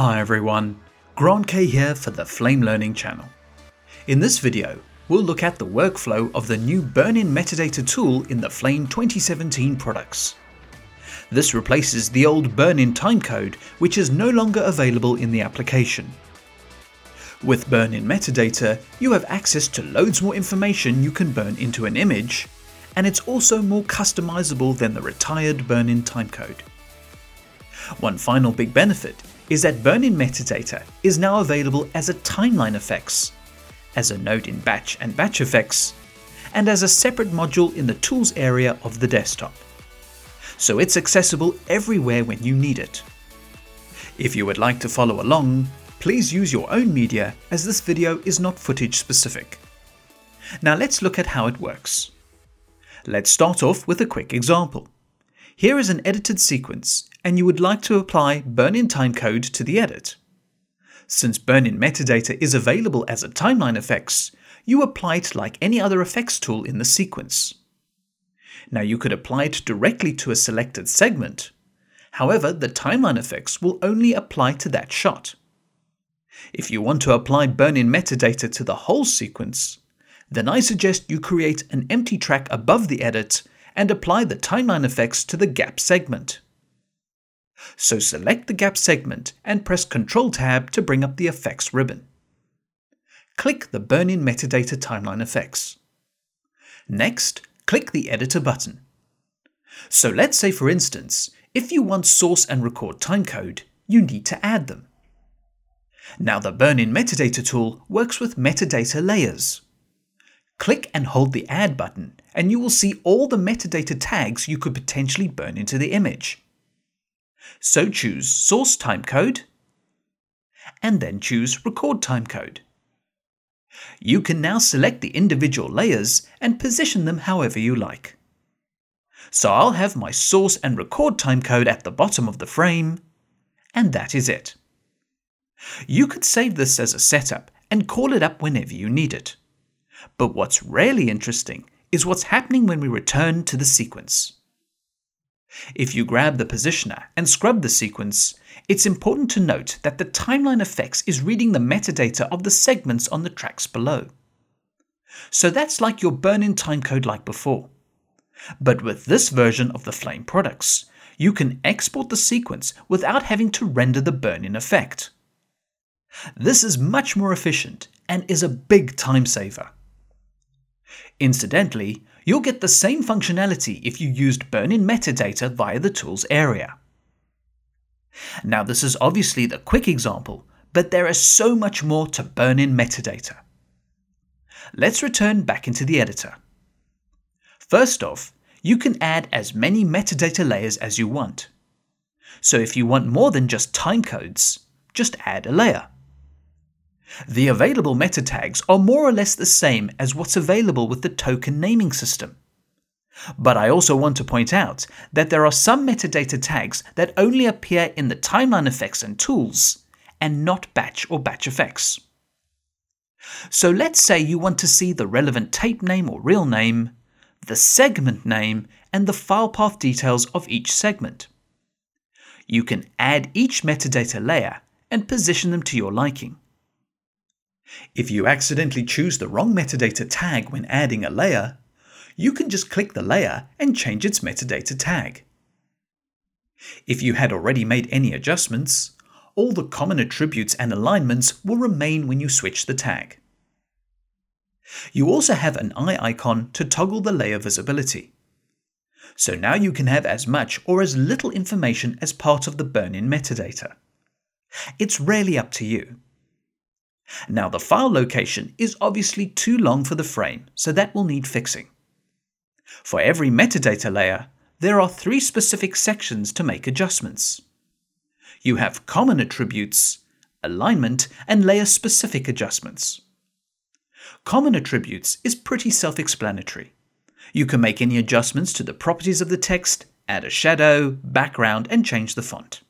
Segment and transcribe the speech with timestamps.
[0.00, 0.80] Hi everyone,
[1.14, 3.26] Grant Kay here for the Flame Learning channel.
[4.06, 4.78] In this video,
[5.08, 9.76] we'll look at the workflow of the new Burn-in metadata tool in the Flame 2017
[9.76, 10.36] products.
[11.30, 16.10] This replaces the old Burn-in timecode which is no longer available in the application.
[17.44, 21.98] With Burn-in metadata, you have access to loads more information you can burn into an
[21.98, 22.48] image,
[22.96, 26.62] and it's also more customizable than the retired Burn-in timecode.
[27.98, 33.32] One final big benefit is that burn-in metadata is now available as a TimelineFX,
[33.96, 35.92] as a node in batch and BatchFX,
[36.54, 39.52] and as a separate module in the tools area of the desktop.
[40.56, 43.02] So it's accessible everywhere when you need it.
[44.18, 45.66] If you would like to follow along,
[45.98, 49.58] please use your own media as this video is not footage specific.
[50.62, 52.12] Now let's look at how it works.
[53.06, 54.88] Let's start off with a quick example.
[55.56, 59.78] Here is an edited sequence, and you would like to apply burn-in timecode to the
[59.78, 60.16] edit.
[61.06, 66.38] Since burn-in metadata is available as a TimelineFX, you apply it like any other effects
[66.38, 67.54] tool in the sequence.
[68.70, 71.50] Now you could apply it directly to a selected segment.
[72.12, 75.34] However, the TimelineFX will only apply to that shot.
[76.52, 79.78] If you want to apply burn-in metadata to the whole sequence,
[80.30, 83.42] then I suggest you create an empty track above the edit
[83.74, 86.40] and apply the TimelineFX to the gap segment.
[87.76, 92.06] So select the gap segment and press Ctrl Tab to bring up the effects ribbon.
[93.36, 95.76] Click the Burn-in Metadata TimelineFX.
[96.88, 98.80] Next, click the Editor button.
[99.88, 104.44] So let's say for instance, if you want source and record timecode, you need to
[104.44, 104.86] add them.
[106.18, 109.62] Now the Burn-in Metadata tool works with metadata layers.
[110.58, 114.58] Click and hold the Add button and you will see all the metadata tags you
[114.58, 116.44] could potentially burn into the image.
[117.60, 119.42] So choose Source Timecode
[120.82, 122.58] and then choose Record Timecode.
[124.00, 128.16] You can now select the individual layers and position them however you like.
[129.30, 132.98] So I'll have my source and record timecode at the bottom of the frame,
[133.74, 134.56] and that is it.
[135.86, 139.36] You could save this as a setup and call it up whenever you need it.
[140.18, 144.39] But what's really interesting is what's happening when we return to the sequence.
[145.74, 148.34] If you grab the positioner and scrub the sequence,
[148.68, 153.22] it's important to note that the TimelineFX is reading the metadata of the segments on
[153.22, 154.06] the tracks below.
[155.30, 157.68] So that's like your burn-in timecode like before.
[158.60, 160.86] But with this version of the Flame products,
[161.18, 165.10] you can export the sequence without having to render the burn-in effect.
[166.36, 169.70] This is much more efficient and is a big time saver.
[171.18, 176.78] Incidentally, you'll get the same functionality if you used burn-in metadata via the tools area.
[178.44, 182.76] Now this is obviously the quick example, but there is so much more to burn-in
[182.76, 183.36] metadata.
[184.74, 186.36] Let's return back into the editor.
[187.58, 188.32] First off,
[188.62, 191.48] you can add as many metadata layers as you want.
[192.40, 194.60] So if you want more than just timecodes,
[194.92, 195.88] just add a layer.
[197.28, 201.08] The available meta tags are more or less the same as what's available with the
[201.08, 202.36] token naming system.
[203.38, 207.46] But I also want to point out that there are some metadata tags that only
[207.46, 209.84] appear in the TimelineFX and tools,
[210.20, 212.00] and not batch or BatchFX.
[213.50, 216.90] So let's say you want to see the relevant tape name or reel name,
[217.46, 221.26] the segment name, and the file path details of each segment.
[222.46, 226.36] You can add each metadata layer and position them to your liking.
[227.94, 231.58] If you accidentally choose the wrong metadata tag when adding a layer,
[232.16, 235.24] you can just click the layer and change its metadata tag.
[236.86, 238.92] If you had already made any adjustments,
[239.34, 243.18] all the common attributes and alignments will remain when you switch the tag.
[244.92, 248.12] You also have an eye icon to toggle the layer visibility.
[249.16, 252.64] So now you can have as much or as little information as part of the
[252.64, 253.74] burn-in metadata.
[254.78, 255.96] It's really up to you.
[257.28, 261.26] Now the file location is obviously too long for the frame, so that will need
[261.26, 261.68] fixing.
[262.64, 264.28] For every metadata layer,
[264.60, 267.40] there are three specific sections to make adjustments.
[268.42, 269.98] You have common attributes,
[270.42, 273.00] alignment, and layer-specific adjustments.
[274.24, 276.72] Common attributes is pretty self-explanatory.
[277.32, 281.68] You can make any adjustments to the properties of the text, add a shadow, background,
[281.70, 282.62] and change the font.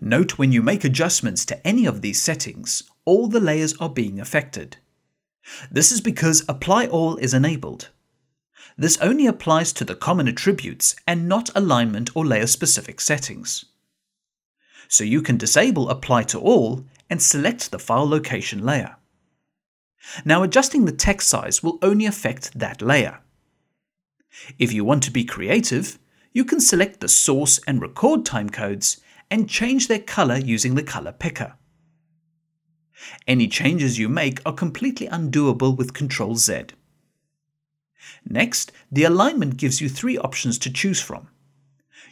[0.00, 4.20] Note when you make adjustments to any of these settings, all the layers are being
[4.20, 4.76] affected.
[5.70, 7.88] This is because Apply All is enabled.
[8.76, 13.64] This only applies to the common attributes and not alignment or layer specific settings.
[14.88, 18.96] So you can disable Apply to All and select the file location layer.
[20.24, 23.20] Now adjusting the text size will only affect that layer.
[24.58, 25.98] If you want to be creative,
[26.32, 29.00] you can select the source and record timecodes
[29.30, 31.54] and change their color using the color picker.
[33.26, 36.74] Any changes you make are completely undoable with Ctrl Z.
[38.24, 41.28] Next, the alignment gives you three options to choose from.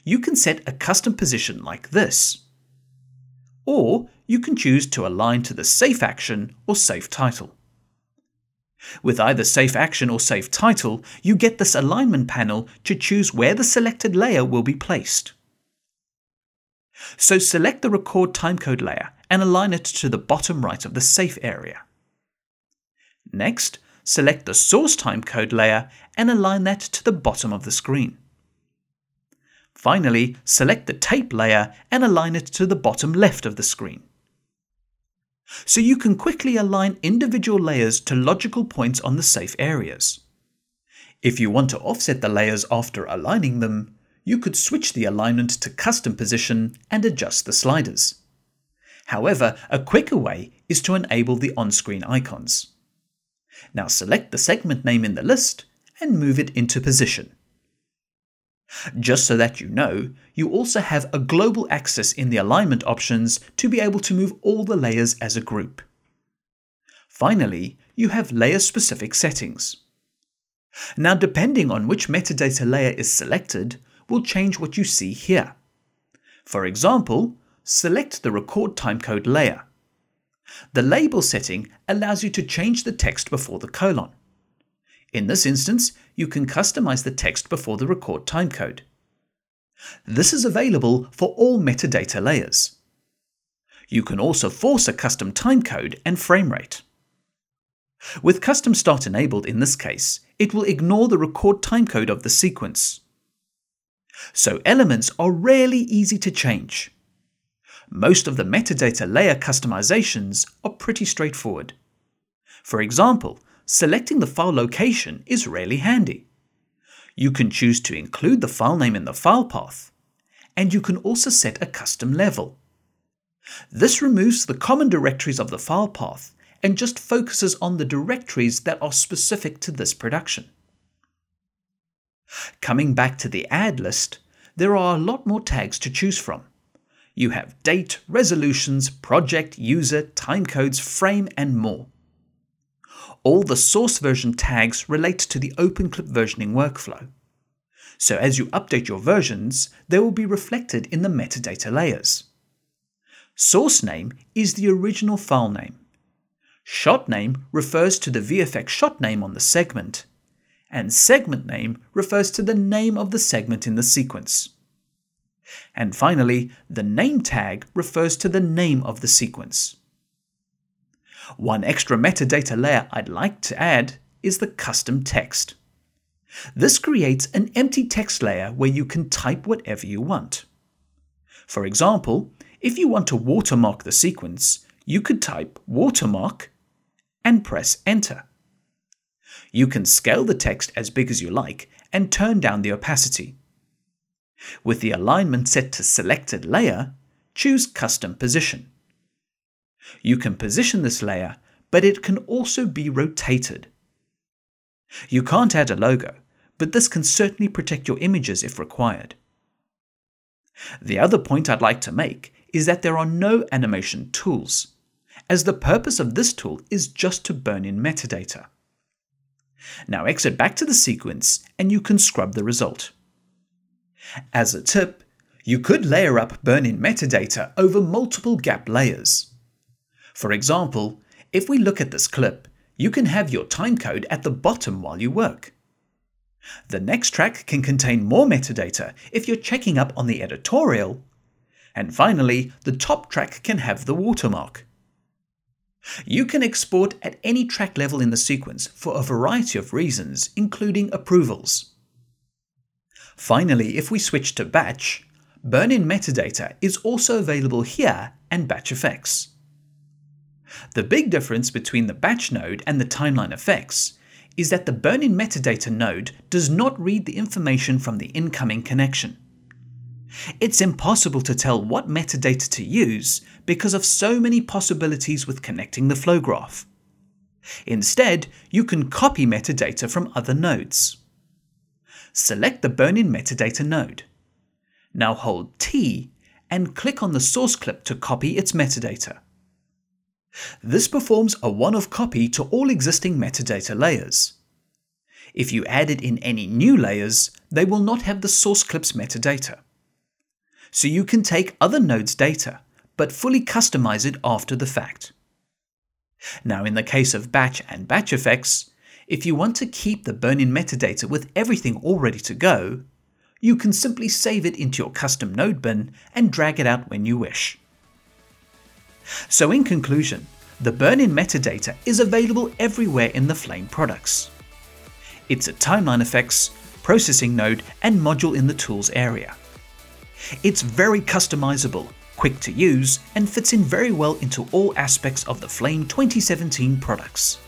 [0.04, 2.44] You can set a custom position like this,
[3.66, 7.54] or you can choose to align to the Safe Action or Safe Title.
[9.02, 13.54] With either Safe Action or Safe Title, you get this alignment panel to choose where
[13.54, 15.34] the selected layer will be placed.
[17.16, 21.00] So select the Record Timecode layer and align it to the bottom right of the
[21.00, 21.82] Safe area.
[23.32, 28.18] Next, select the Source Timecode layer and align that to the bottom of the screen.
[29.74, 34.02] Finally, select the Tape layer and align it to the bottom left of the screen.
[35.64, 40.20] So you can quickly align individual layers to logical points on the safe areas.
[41.22, 45.50] If you want to offset the layers after aligning them, you could switch the alignment
[45.50, 48.16] to custom position and adjust the sliders.
[49.06, 52.68] However, a quicker way is to enable the on-screen icons.
[53.74, 55.64] Now select the segment name in the list
[56.00, 57.34] and move it into position.
[58.98, 63.40] Just so that you know, you also have a global access in the alignment options
[63.56, 65.82] to be able to move all the layers as a group.
[67.08, 69.78] Finally, you have layer-specific settings.
[70.96, 75.54] Now depending on which metadata layer is selected, will change what you see here.
[76.44, 79.64] For example, select the record timecode layer.
[80.72, 84.10] The label setting allows you to change the text before the colon.
[85.12, 88.80] In this instance, you can customize the text before the record timecode.
[90.06, 92.76] This is available for all metadata layers.
[93.88, 96.82] You can also force a custom timecode and frame rate.
[98.22, 102.30] With custom start enabled in this case, it will ignore the record timecode of the
[102.30, 103.00] sequence.
[104.32, 106.92] So elements are rarely easy to change.
[107.90, 111.72] Most of the metadata layer customizations are pretty straightforward.
[112.62, 116.26] For example, selecting the file location is rarely handy.
[117.16, 119.90] You can choose to include the file name in the file path,
[120.56, 122.58] and you can also set a custom level.
[123.72, 126.32] This removes the common directories of the file path
[126.62, 130.50] and just focuses on the directories that are specific to this production.
[132.60, 134.18] Coming back to the add list,
[134.56, 136.44] there are a lot more tags to choose from.
[137.14, 141.86] You have date, resolutions, project, user, timecodes, frame, and more
[143.22, 147.08] all the source version tags relate to the OpenClip versioning workflow.
[147.98, 152.24] So as you update your versions, they will be reflected in the metadata layers.
[153.34, 155.78] Source name is the original file name.
[156.62, 160.06] Shot name refers to the VFX shot name on the segment,
[160.70, 164.50] and segment name refers to the name of the segment in the sequence.
[165.74, 169.76] And finally, the name tag refers to the name of the sequence.
[171.36, 175.54] One extra metadata layer I'd like to add is the custom text.
[176.54, 180.44] This creates an empty text layer where you can type whatever you want.
[181.46, 186.52] For example, if you want to watermark the sequence, you could type watermark
[187.24, 188.24] and press enter.
[189.52, 193.36] You can scale the text as big as you like and turn down the opacity.
[194.64, 196.94] With the alignment set to selected layer,
[197.34, 198.70] choose custom position.
[200.02, 201.36] You can position this layer,
[201.70, 203.68] but it can also be rotated.
[205.08, 206.14] You can't add a logo,
[206.58, 209.14] but this can certainly protect your images if required.
[210.82, 214.68] The other point I'd like to make is that there are no animation tools,
[215.28, 218.46] as the purpose of this tool is just to burn in metadata.
[219.88, 222.92] Now exit back to the sequence and you can scrub the result.
[224.32, 225.04] As a tip,
[225.44, 229.32] you could layer up burn-in metadata over multiple gap layers.
[230.14, 231.00] For example,
[231.32, 235.00] if we look at this clip, you can have your timecode at the bottom while
[235.00, 235.52] you work.
[236.68, 241.02] The next track can contain more metadata if you're checking up on the editorial.
[241.74, 244.66] And finally, the top track can have the watermark.
[246.04, 250.30] You can export at any track level in the sequence for a variety of reasons,
[250.36, 251.72] including approvals.
[253.16, 255.06] Finally, if we switch to batch,
[255.42, 259.28] burn-in metadata is also available here and BatchFX.
[260.74, 263.94] The big difference between the batch node and the TimelineFX
[264.36, 269.16] is that the burn-in metadata node does not read the information from the incoming connection.
[270.40, 275.88] It's impossible to tell what metadata to use because of so many possibilities with connecting
[275.88, 276.66] the flow graph.
[277.66, 280.98] Instead, you can copy metadata from other nodes.
[282.12, 284.04] Select the Burn-in metadata node.
[284.92, 286.12] Now hold T
[286.50, 289.18] and click on the source clip to copy its metadata.
[290.62, 294.34] This performs a one-off copy to all existing metadata layers.
[295.34, 299.60] If you added in any new layers, they will not have the source clip's metadata.
[300.70, 302.60] So you can take other nodes' data,
[302.96, 305.12] but fully customize it after the fact.
[306.44, 308.70] Now in the case of batch and BatchFX,
[309.06, 312.82] if you want to keep the burn-in metadata with everything all ready to go,
[313.40, 317.06] you can simply save it into your custom node bin and drag it out when
[317.06, 317.58] you wish.
[319.28, 320.26] So in conclusion,
[320.60, 324.30] the burn-in metadata is available everywhere in the Flame products.
[325.28, 326.50] It's a TimelineFX,
[326.82, 329.34] processing node and module in the tools area.
[330.42, 335.40] It's very customizable, quick to use, and fits in very well into all aspects of
[335.40, 337.38] the Flame 2017 products.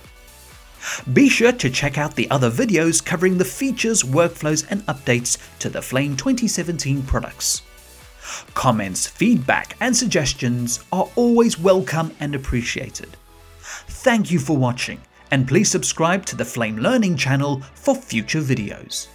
[1.13, 5.69] Be sure to check out the other videos covering the features, workflows, and updates to
[5.69, 7.63] the Flame 2017 products.
[8.55, 13.17] Comments, feedback, and suggestions are always welcome and appreciated.
[13.63, 15.01] Thank you for watching,
[15.31, 19.07] and please subscribe to the Flame Learning channel for future videos.